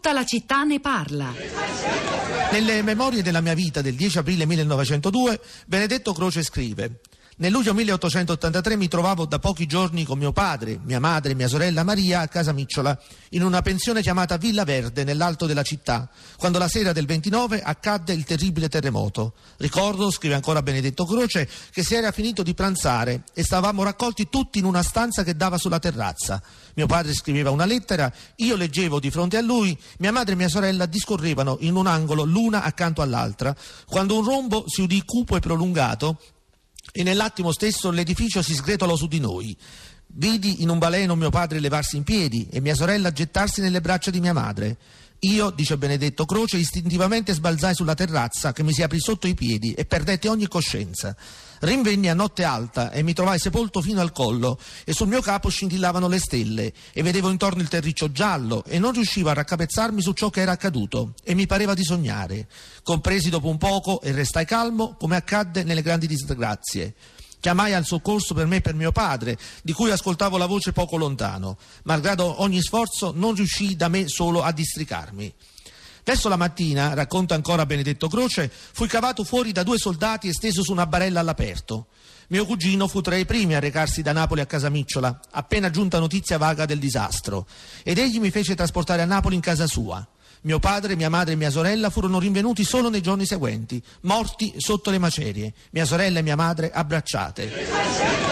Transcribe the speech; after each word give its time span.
Tutta 0.00 0.14
la 0.14 0.24
città 0.24 0.62
ne 0.62 0.80
parla. 0.80 1.30
Nelle 2.52 2.80
memorie 2.80 3.20
della 3.22 3.42
mia 3.42 3.52
vita 3.52 3.82
del 3.82 3.94
10 3.94 4.16
aprile 4.16 4.46
1902, 4.46 5.38
Benedetto 5.66 6.14
Croce 6.14 6.42
scrive 6.42 7.00
nel 7.40 7.52
luglio 7.52 7.72
1883 7.72 8.76
mi 8.76 8.86
trovavo 8.86 9.24
da 9.24 9.38
pochi 9.38 9.64
giorni 9.64 10.04
con 10.04 10.18
mio 10.18 10.30
padre, 10.30 10.78
mia 10.84 11.00
madre 11.00 11.32
e 11.32 11.34
mia 11.34 11.48
sorella 11.48 11.82
Maria 11.84 12.20
a 12.20 12.28
casa 12.28 12.52
Micciola, 12.52 12.98
in 13.30 13.42
una 13.42 13.62
pensione 13.62 14.02
chiamata 14.02 14.36
Villa 14.36 14.64
Verde 14.64 15.04
nell'alto 15.04 15.46
della 15.46 15.62
città, 15.62 16.10
quando 16.36 16.58
la 16.58 16.68
sera 16.68 16.92
del 16.92 17.06
29 17.06 17.62
accadde 17.62 18.12
il 18.12 18.24
terribile 18.24 18.68
terremoto. 18.68 19.32
Ricordo, 19.56 20.10
scrive 20.10 20.34
ancora 20.34 20.60
Benedetto 20.60 21.06
Croce, 21.06 21.48
che 21.70 21.82
si 21.82 21.94
era 21.94 22.12
finito 22.12 22.42
di 22.42 22.52
pranzare 22.52 23.22
e 23.32 23.42
stavamo 23.42 23.82
raccolti 23.84 24.28
tutti 24.28 24.58
in 24.58 24.66
una 24.66 24.82
stanza 24.82 25.24
che 25.24 25.34
dava 25.34 25.56
sulla 25.56 25.78
terrazza. 25.78 26.42
Mio 26.74 26.86
padre 26.86 27.14
scriveva 27.14 27.50
una 27.50 27.64
lettera, 27.64 28.12
io 28.36 28.54
leggevo 28.54 29.00
di 29.00 29.10
fronte 29.10 29.38
a 29.38 29.40
lui, 29.40 29.74
mia 30.00 30.12
madre 30.12 30.34
e 30.34 30.36
mia 30.36 30.50
sorella 30.50 30.84
discorrevano 30.84 31.56
in 31.60 31.74
un 31.76 31.86
angolo 31.86 32.24
l'una 32.24 32.62
accanto 32.64 33.00
all'altra, 33.00 33.56
quando 33.86 34.18
un 34.18 34.26
rombo 34.26 34.64
si 34.66 34.82
udì 34.82 35.02
cupo 35.06 35.36
e 35.36 35.40
prolungato 35.40 36.18
e 36.92 37.02
nell'attimo 37.02 37.52
stesso 37.52 37.90
l'edificio 37.90 38.42
si 38.42 38.54
sgretolò 38.54 38.96
su 38.96 39.06
di 39.06 39.20
noi. 39.20 39.56
Vidi 40.06 40.62
in 40.62 40.68
un 40.68 40.78
baleno 40.78 41.14
mio 41.14 41.30
padre 41.30 41.60
levarsi 41.60 41.96
in 41.96 42.02
piedi 42.02 42.48
e 42.50 42.60
mia 42.60 42.74
sorella 42.74 43.12
gettarsi 43.12 43.60
nelle 43.60 43.80
braccia 43.80 44.10
di 44.10 44.20
mia 44.20 44.32
madre. 44.32 44.76
Io, 45.24 45.50
dice 45.50 45.76
Benedetto 45.76 46.24
Croce, 46.24 46.56
istintivamente 46.56 47.34
sbalzai 47.34 47.74
sulla 47.74 47.92
terrazza 47.92 48.54
che 48.54 48.62
mi 48.62 48.72
si 48.72 48.82
aprì 48.82 48.98
sotto 48.98 49.26
i 49.26 49.34
piedi 49.34 49.74
e 49.74 49.84
perdetti 49.84 50.28
ogni 50.28 50.48
coscienza. 50.48 51.14
Rinvenni 51.58 52.08
a 52.08 52.14
notte 52.14 52.42
alta 52.42 52.90
e 52.90 53.02
mi 53.02 53.12
trovai 53.12 53.38
sepolto 53.38 53.82
fino 53.82 54.00
al 54.00 54.12
collo 54.12 54.58
e 54.82 54.94
sul 54.94 55.08
mio 55.08 55.20
capo 55.20 55.50
scintillavano 55.50 56.08
le 56.08 56.18
stelle 56.18 56.72
e 56.94 57.02
vedevo 57.02 57.28
intorno 57.28 57.60
il 57.60 57.68
terriccio 57.68 58.10
giallo 58.10 58.64
e 58.64 58.78
non 58.78 58.92
riuscivo 58.92 59.28
a 59.28 59.34
raccapezzarmi 59.34 60.00
su 60.00 60.12
ciò 60.12 60.30
che 60.30 60.40
era 60.40 60.52
accaduto 60.52 61.12
e 61.22 61.34
mi 61.34 61.46
pareva 61.46 61.74
di 61.74 61.84
sognare. 61.84 62.48
Compresi 62.82 63.28
dopo 63.28 63.48
un 63.48 63.58
poco 63.58 64.00
e 64.00 64.12
restai 64.12 64.46
calmo 64.46 64.96
come 64.98 65.16
accadde 65.16 65.64
nelle 65.64 65.82
grandi 65.82 66.06
disgrazie. 66.06 66.94
Chiamai 67.40 67.72
al 67.72 67.86
soccorso 67.86 68.34
per 68.34 68.46
me 68.46 68.56
e 68.56 68.60
per 68.60 68.74
mio 68.74 68.92
padre, 68.92 69.38
di 69.62 69.72
cui 69.72 69.90
ascoltavo 69.90 70.36
la 70.36 70.46
voce 70.46 70.72
poco 70.72 70.96
lontano. 70.96 71.56
Malgrado 71.84 72.42
ogni 72.42 72.60
sforzo, 72.60 73.12
non 73.14 73.34
riuscii 73.34 73.76
da 73.76 73.88
me 73.88 74.08
solo 74.08 74.42
a 74.42 74.52
districarmi. 74.52 75.32
Verso 76.04 76.28
la 76.28 76.36
mattina, 76.36 76.92
racconta 76.94 77.34
ancora 77.34 77.66
Benedetto 77.66 78.08
Croce, 78.08 78.50
fui 78.50 78.88
cavato 78.88 79.24
fuori 79.24 79.52
da 79.52 79.62
due 79.62 79.78
soldati 79.78 80.28
e 80.28 80.32
steso 80.32 80.62
su 80.62 80.72
una 80.72 80.86
barella 80.86 81.20
all'aperto. 81.20 81.86
Mio 82.28 82.44
cugino 82.46 82.88
fu 82.88 83.00
tra 83.00 83.16
i 83.16 83.24
primi 83.24 83.54
a 83.54 83.58
recarsi 83.58 84.02
da 84.02 84.12
Napoli 84.12 84.40
a 84.40 84.46
casa 84.46 84.68
Micciola, 84.68 85.20
appena 85.30 85.70
giunta 85.70 85.98
notizia 85.98 86.38
vaga 86.38 86.64
del 86.64 86.78
disastro, 86.78 87.46
ed 87.82 87.98
egli 87.98 88.20
mi 88.20 88.30
fece 88.30 88.54
trasportare 88.54 89.02
a 89.02 89.06
Napoli 89.06 89.34
in 89.34 89.40
casa 89.40 89.66
sua. 89.66 90.06
Mio 90.42 90.58
padre, 90.58 90.96
mia 90.96 91.10
madre 91.10 91.34
e 91.34 91.36
mia 91.36 91.50
sorella 91.50 91.90
furono 91.90 92.18
rinvenuti 92.18 92.64
solo 92.64 92.88
nei 92.88 93.02
giorni 93.02 93.26
seguenti, 93.26 93.82
morti 94.02 94.54
sotto 94.56 94.90
le 94.90 94.98
macerie, 94.98 95.52
mia 95.70 95.84
sorella 95.84 96.20
e 96.20 96.22
mia 96.22 96.36
madre 96.36 96.70
abbracciate. 96.70 98.29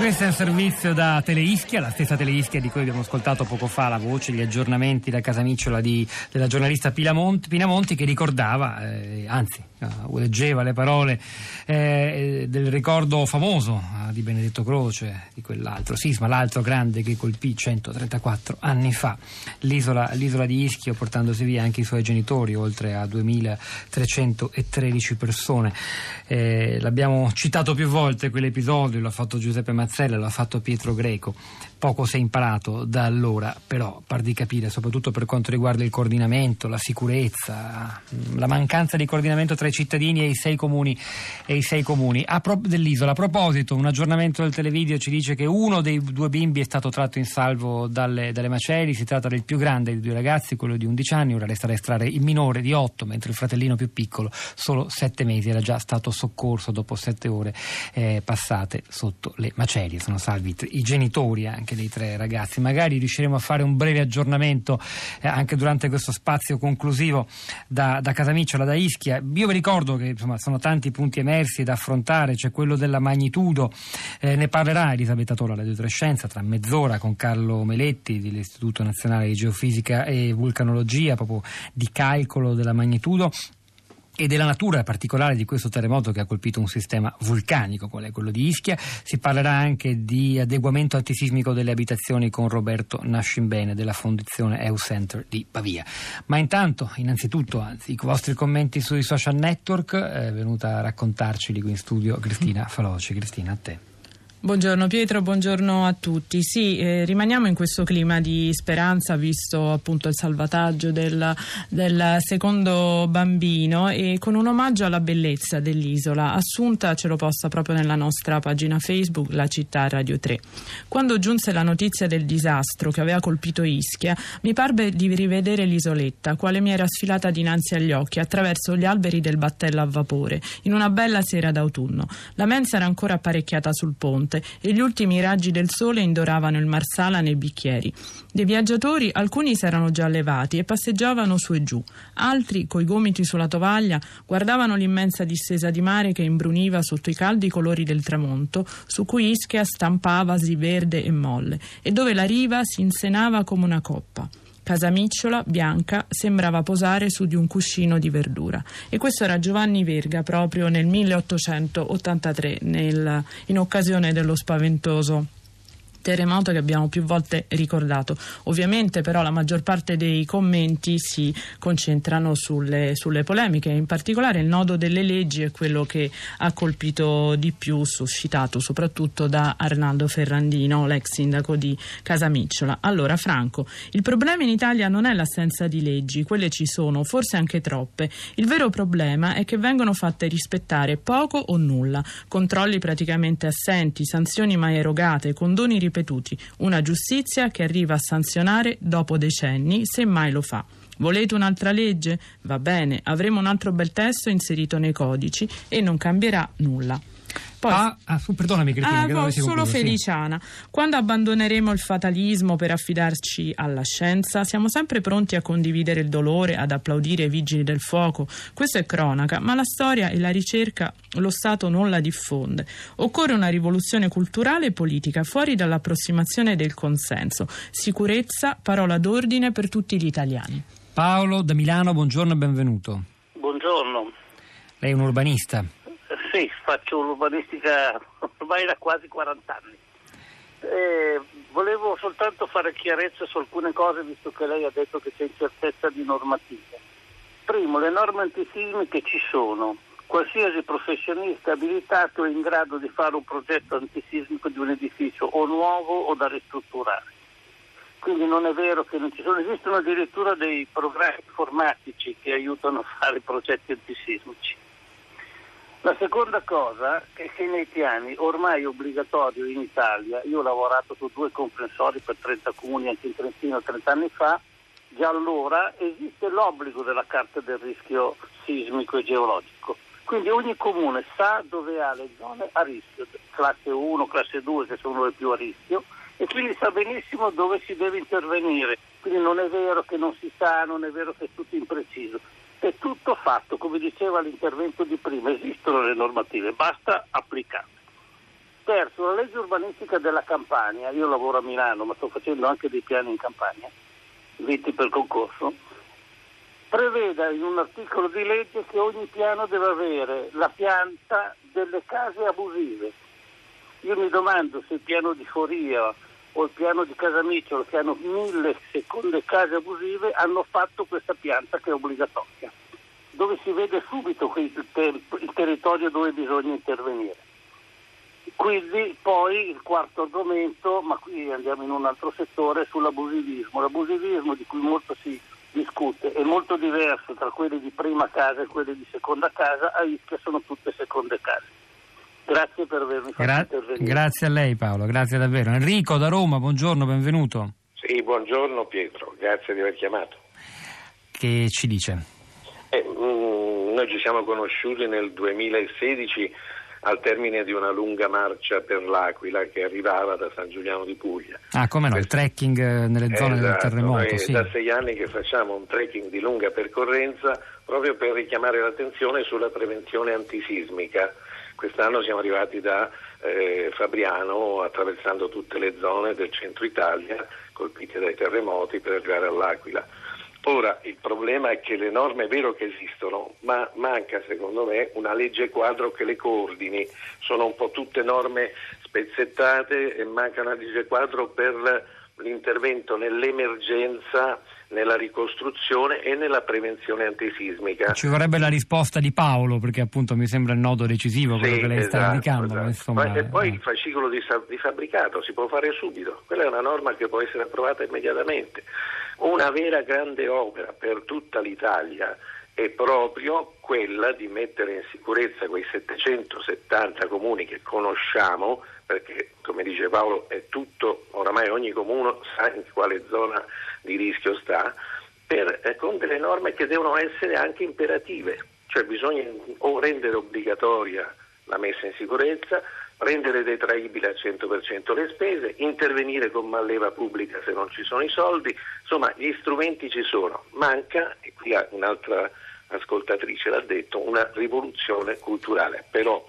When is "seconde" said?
318.70-319.24, 340.76-341.18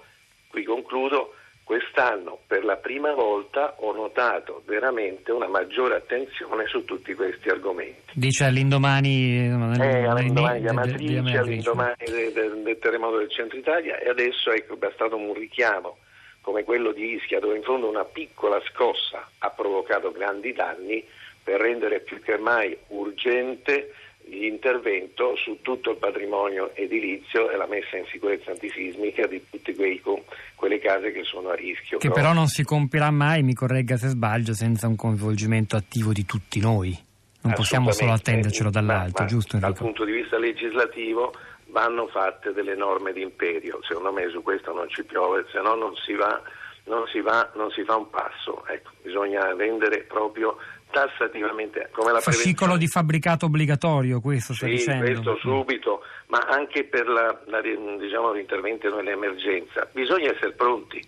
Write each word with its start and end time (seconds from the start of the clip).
qui 0.48 0.64
concludo, 0.64 1.34
Quest'anno 1.64 2.40
per 2.46 2.64
la 2.64 2.76
prima 2.76 3.14
volta 3.14 3.76
ho 3.78 3.92
notato 3.92 4.62
veramente 4.66 5.30
una 5.30 5.46
maggiore 5.46 5.94
attenzione 5.94 6.66
su 6.66 6.84
tutti 6.84 7.14
questi 7.14 7.48
argomenti. 7.48 8.12
Dice 8.14 8.44
all'indomani, 8.44 9.46
eh, 9.80 10.06
all'indomani 10.06 10.60
di 10.60 10.68
Amatrice, 10.68 11.38
all'indomani 11.38 11.94
del, 12.04 12.32
del, 12.32 12.62
del, 12.62 12.78
terremoto 12.78 13.18
del 13.18 13.30
centro 13.30 13.56
Italia. 13.56 13.96
E 13.98 14.08
adesso 14.08 14.50
ecco, 14.50 14.74
è 14.74 14.76
bastato 14.76 15.16
un 15.16 15.32
richiamo 15.32 15.98
come 16.40 16.64
quello 16.64 16.90
di 16.90 17.14
Ischia 17.14 17.38
dove 17.38 17.56
in 17.56 17.62
fondo 17.62 17.88
una 17.88 18.04
piccola 18.04 18.60
scossa 18.70 19.30
ha 19.38 19.50
provocato 19.50 20.10
grandi 20.10 20.52
danni 20.52 21.02
per 21.42 21.60
rendere 21.60 22.00
più 22.00 22.20
che 22.20 22.36
mai 22.36 22.76
urgente 22.88 23.94
l'intervento 24.26 25.36
su 25.36 25.58
tutto 25.62 25.90
il 25.90 25.96
patrimonio 25.96 26.74
edilizio 26.74 27.50
e 27.50 27.56
la 27.56 27.66
messa 27.66 27.96
in 27.96 28.04
sicurezza 28.06 28.50
antisismica 28.50 29.26
di 29.26 29.42
tutte 29.50 29.74
quelle 30.54 30.78
case 30.78 31.12
che 31.12 31.24
sono 31.24 31.50
a 31.50 31.54
rischio. 31.54 31.98
Che 31.98 32.10
però 32.10 32.32
non 32.32 32.46
si 32.46 32.64
compirà 32.64 33.10
mai, 33.10 33.42
mi 33.42 33.54
corregga 33.54 33.96
se 33.96 34.08
sbaglio, 34.08 34.54
senza 34.54 34.86
un 34.86 34.96
coinvolgimento 34.96 35.76
attivo 35.76 36.12
di 36.12 36.24
tutti 36.24 36.60
noi. 36.60 36.96
Non 37.42 37.54
possiamo 37.54 37.90
solo 37.90 38.12
attendercelo 38.12 38.70
dall'alto, 38.70 39.22
ma, 39.22 39.28
giusto 39.28 39.56
Enrico? 39.56 39.72
Dal 39.72 39.82
punto 39.82 40.04
di 40.04 40.12
vista 40.12 40.38
legislativo 40.38 41.34
vanno 41.66 42.06
fatte 42.06 42.52
delle 42.52 42.76
norme 42.76 43.12
di 43.12 43.22
imperio, 43.22 43.80
secondo 43.82 44.12
me 44.12 44.28
su 44.28 44.42
questo 44.42 44.72
non 44.72 44.88
ci 44.88 45.02
piove, 45.02 45.44
se 45.50 45.60
no 45.60 45.74
non 45.74 45.94
si 45.96 46.12
va 46.14 46.40
non 46.84 47.06
si, 47.06 47.20
va, 47.20 47.48
non 47.54 47.70
si 47.70 47.84
fa 47.84 47.96
un 47.96 48.10
passo, 48.10 48.66
ecco, 48.66 48.90
bisogna 49.02 49.54
rendere 49.54 50.02
proprio 50.02 50.56
tassativamente 50.92 51.88
come 51.90 52.12
la 52.12 52.20
fascicolo 52.20 52.76
di 52.76 52.86
fabbricato 52.86 53.46
obbligatorio 53.46 54.20
questo 54.20 54.52
sì, 54.52 54.84
questo 54.84 55.36
subito 55.36 56.02
ma 56.32 56.38
anche 56.48 56.84
per 56.84 57.06
la, 57.06 57.38
la, 57.46 57.60
diciamo, 57.60 58.32
l'intervento 58.32 58.94
nell'emergenza 58.94 59.86
bisogna 59.92 60.30
essere 60.30 60.52
pronti. 60.52 61.00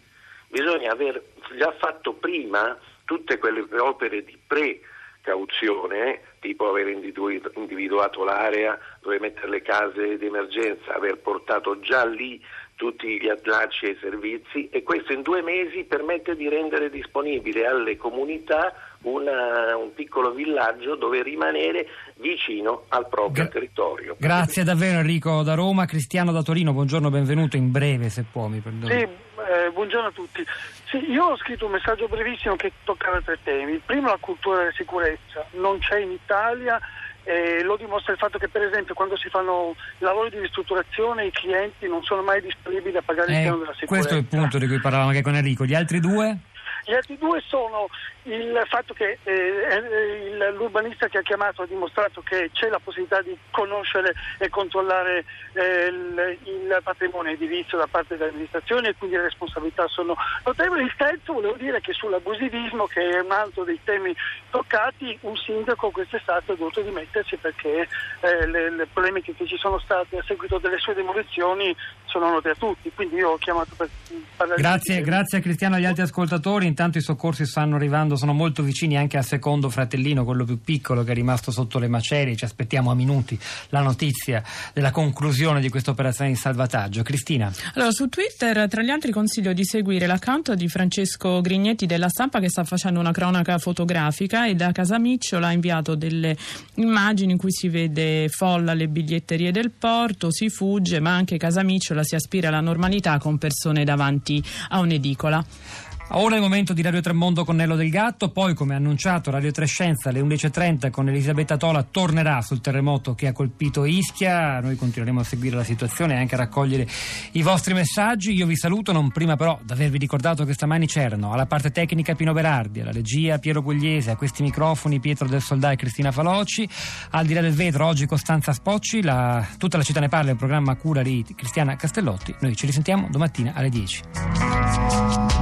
Bisogna 0.49 0.93
aver 0.93 1.21
già 1.57 1.73
fatto 1.79 2.12
prima 2.12 2.79
tutte 3.07 3.38
quelle 3.38 3.64
opere 3.79 4.23
di 4.23 4.38
precauzione 4.47 6.21
tipo 6.41 6.69
aver 6.69 6.88
individuato 6.88 8.23
l'area 8.23 8.79
dove 9.00 9.19
mettere 9.19 9.49
le 9.49 9.62
case 9.62 10.19
di 10.19 10.26
emergenza 10.26 10.95
aver 10.95 11.17
portato 11.17 11.81
già 11.81 12.05
lì 12.05 12.41
tutti 12.76 13.19
gli 13.19 13.29
allacci 13.29 13.87
e 13.87 13.91
i 13.91 13.99
servizi 14.00 14.69
e 14.69 14.83
questo 14.83 15.14
in 15.14 15.23
due 15.23 15.41
mesi 15.41 15.85
permette 15.85 16.37
di 16.37 16.49
rendere 16.50 16.91
disponibile 16.91 17.67
alle 17.67 17.97
comunità 17.97 18.75
una, 19.04 19.76
un 19.76 19.92
piccolo 19.94 20.32
villaggio 20.32 20.96
dove 20.96 21.23
rimanere 21.23 21.87
vicino 22.16 22.84
al 22.88 23.08
proprio 23.08 23.44
Gra- 23.44 23.52
territorio. 23.52 24.16
Grazie 24.18 24.64
davvero 24.64 24.99
Enrico 24.99 25.42
da 25.42 25.54
Roma, 25.54 25.87
Cristiano 25.87 26.32
da 26.32 26.42
Torino, 26.42 26.73
buongiorno, 26.73 27.11
benvenuto 27.11 27.56
in 27.56 27.70
breve 27.70 28.08
se 28.08 28.25
può, 28.30 28.46
mi 28.46 28.61
perdoni. 28.61 28.92
Sì, 28.92 29.02
eh, 29.02 29.70
buongiorno 29.73 30.08
a 30.08 30.12
tutti. 30.12 30.44
Sì, 30.87 31.11
io 31.11 31.25
ho 31.25 31.37
scritto 31.37 31.66
un 31.66 31.73
messaggio 31.73 32.06
brevissimo 32.08 32.56
che 32.56 32.73
toccava 32.84 33.20
tre 33.20 33.38
temi. 33.42 33.73
Il 33.73 33.82
primo 33.84 34.08
la 34.08 34.18
cultura 34.20 34.58
della 34.58 34.73
sicurezza, 34.73 35.46
non 35.52 35.78
c'è 35.78 36.00
in 36.00 36.12
Italia 36.12 36.80
eh, 37.25 37.62
lo 37.62 37.76
dimostra 37.76 38.12
il 38.12 38.18
fatto 38.18 38.38
che 38.38 38.49
per 38.49 38.62
esempio 38.62 38.94
quando 38.94 39.16
si 39.16 39.28
fanno 39.28 39.75
lavori 39.99 40.30
di 40.30 40.40
ristrutturazione 40.40 41.26
i 41.26 41.30
clienti 41.30 41.88
non 41.88 42.02
sono 42.02 42.23
mai 42.23 42.42
disponibili 42.42 42.96
a 42.96 43.02
pagare 43.02 43.32
eh, 43.32 43.37
il 43.37 43.42
piano 43.42 43.56
della 43.58 43.73
sicurezza. 43.73 44.08
Questo 44.08 44.14
è 44.14 44.18
il 44.18 44.26
punto 44.26 44.58
di 44.58 44.66
cui 44.66 44.78
parlavamo 44.78 45.08
anche 45.08 45.23
con 45.23 45.34
Enrico. 45.34 45.64
Gli 45.64 45.75
altri 45.75 46.00
due? 46.00 46.37
Gli 46.84 46.92
altri 46.92 47.16
due 47.16 47.42
sono 47.46 47.88
il 48.25 48.62
fatto 48.69 48.95
che 48.95 49.19
eh, 49.23 50.52
l'urbanista 50.52 51.09
che 51.09 51.19
ha 51.19 51.23
chiamato 51.23 51.62
ha 51.62 51.66
dimostrato 51.66 52.23
che 52.23 52.50
c'è 52.52 52.69
la 52.69 52.78
possibilità 52.78 53.21
di 53.23 53.37
conoscere 53.50 54.14
e 54.38 54.49
controllare 54.49 55.25
eh, 55.52 55.87
il, 55.87 56.38
il, 56.45 56.81
patrimonio 56.83 57.33
edilizio 57.33 57.78
da 57.78 57.87
parte 57.87 58.16
dell'amministrazione 58.16 58.88
e 58.88 58.95
quindi 58.97 59.16
le 59.16 59.23
responsabilità 59.23 59.87
sono 59.88 60.16
notevoli. 60.45 60.85
Il 60.85 60.95
terzo 60.97 61.35
volevo 61.35 61.57
dire 61.57 61.81
che 61.81 61.93
sull'abusivismo, 61.93 62.87
che 62.87 63.11
è 63.11 63.21
un 63.21 63.33
altro 63.33 63.64
dei 63.64 63.81
temi 63.85 64.14
toccati, 64.50 65.19
un 65.23 65.37
sindaco 65.37 65.90
quest'estate 65.90 66.52
ha 66.52 66.57
dovuto 66.57 66.81
dimettersi 66.81 67.37
perché 67.37 67.88
eh, 68.21 68.47
le, 68.47 68.71
le 68.71 68.87
polemiche 68.93 69.35
che 69.35 69.47
ci 69.47 69.57
sono 69.57 69.78
state 69.78 70.19
a 70.19 70.23
seguito 70.26 70.59
delle 70.59 70.78
sue 70.78 70.95
demolizioni 70.95 71.75
sono 72.14 72.31
note 72.31 72.50
a 72.50 72.54
tutti. 72.54 72.90
Quindi 72.95 73.16
io 73.16 73.31
ho 73.31 73.38
chiamato 73.38 73.75
per 73.76 73.88
parlare 74.37 74.61
grazie, 74.61 74.97
di 74.97 75.02
Grazie 75.02 75.38
a 75.38 75.40
Cristiano 75.40 75.75
e 75.75 75.78
agli 75.78 75.85
altri 75.87 76.02
ascoltatori. 76.02 76.66
Intanto 76.66 76.99
i 76.99 77.02
soccorsi 77.02 77.45
stanno 77.45 77.75
arrivando, 77.75 78.13
sono 78.16 78.33
molto 78.33 78.62
vicini 78.62 78.97
anche 78.97 79.16
al 79.16 79.25
secondo 79.25 79.71
fratellino, 79.71 80.25
quello 80.25 80.44
più 80.44 80.61
piccolo 80.61 81.04
che 81.04 81.12
è 81.12 81.14
rimasto 81.14 81.50
sotto 81.50 81.78
le 81.78 81.88
macerie. 81.88 82.37
Ci 82.37 82.44
aspettiamo 82.44 82.90
a 82.90 82.94
minuti 82.94 83.38
la 83.71 83.80
notizia 83.80 84.42
della 84.73 84.90
conclusione 84.90 85.61
di 85.61 85.68
questa 85.68 85.90
operazione 85.90 86.30
di 86.30 86.37
salvataggio. 86.37 87.02
Cristina. 87.02 87.52
Allora, 87.75 87.90
su 87.90 88.09
Twitter, 88.09 88.68
tra 88.68 88.83
gli 88.83 88.90
altri, 88.90 89.12
consiglio 89.12 89.52
di 89.52 89.64
seguire 89.64 90.06
l'account 90.06 90.54
di 90.54 90.68
Francesco 90.68 91.40
Grignetti 91.40 91.87
della 91.87 92.09
stampa 92.09 92.40
che 92.40 92.49
sta 92.49 92.64
facendo 92.64 93.00
una 93.00 93.12
cronaca 93.12 93.59
fotografica 93.59 94.47
e 94.47 94.54
da 94.54 94.73
Casamicciola 94.73 95.49
ha 95.49 95.52
inviato 95.52 95.94
delle 95.94 96.37
immagini 96.75 97.33
in 97.33 97.38
cui 97.38 97.52
si 97.52 97.68
vede 97.68 98.28
folla 98.28 98.73
alle 98.73 98.88
biglietterie 98.88 99.52
del 99.52 99.71
porto, 99.71 100.33
si 100.33 100.49
fugge, 100.49 101.00
ma 101.00 101.14
anche 101.14 101.37
Casamicciola 101.37 102.02
si 102.02 102.14
aspira 102.14 102.49
alla 102.49 102.61
normalità 102.61 103.18
con 103.18 103.38
persone 103.38 103.85
davanti 103.85 104.42
a 104.71 104.80
un'edicola. 104.80 105.44
Ora 106.08 106.34
è 106.34 106.37
il 106.37 106.42
momento 106.42 106.75
di 106.75 106.82
Radio 106.82 107.00
Tremondo 107.00 107.44
con 107.44 107.56
Nello 107.56 107.76
del 107.76 107.88
Gatto, 107.88 108.30
poi 108.30 108.54
come 108.54 108.75
annunciato 108.75 109.30
Radio 109.30 109.50
Trescenza 109.50 110.11
alle 110.11 110.20
11.30 110.20 110.90
con 110.90 111.08
Elisabetta 111.08 111.56
Tola 111.56 111.82
tornerà 111.82 112.42
sul 112.42 112.61
terremoto 112.61 113.14
che 113.14 113.26
ha 113.26 113.32
colpito 113.32 113.87
Ischia, 113.87 114.61
noi 114.61 114.76
continueremo 114.76 115.20
a 115.20 115.25
seguire 115.25 115.56
la 115.56 115.64
situazione 115.64 116.14
e 116.14 116.18
anche 116.18 116.34
a 116.34 116.38
raccogliere 116.38 116.87
i 117.32 117.42
vostri 117.42 117.73
messaggi, 117.73 118.32
io 118.32 118.46
vi 118.46 118.54
saluto 118.54 118.92
non 118.92 119.11
prima 119.11 119.34
però 119.37 119.58
di 119.62 119.73
avervi 119.73 119.96
ricordato 119.96 120.44
che 120.44 120.52
stamani 120.52 120.87
c'erano 120.87 121.32
alla 121.32 121.46
parte 121.46 121.70
tecnica 121.70 122.14
Pino 122.14 122.34
Berardi, 122.34 122.80
alla 122.80 122.92
regia 122.92 123.38
Piero 123.38 123.62
Pugliese, 123.62 124.11
a 124.11 124.16
questi 124.16 124.42
microfoni 124.42 125.00
Pietro 125.00 125.26
del 125.26 125.40
Soldà 125.40 125.73
e 125.73 125.76
Cristina 125.76 126.12
Faloci, 126.12 126.68
al 127.11 127.25
di 127.25 127.32
là 127.32 127.40
del 127.40 127.54
vetro 127.54 127.87
oggi 127.87 128.06
Costanza 128.06 128.52
Spocci, 128.52 129.02
la, 129.02 129.44
tutta 129.56 129.78
la 129.78 129.82
città 129.82 130.00
ne 130.00 130.08
parla, 130.08 130.30
il 130.30 130.37
programma 130.37 130.76
cura 130.76 131.02
di 131.02 131.25
Cristiana 131.34 131.76
Castellotti, 131.76 132.34
noi 132.40 132.54
ci 132.54 132.66
risentiamo 132.66 133.08
domattina 133.11 133.52
alle 133.54 133.70
10. 133.70 135.34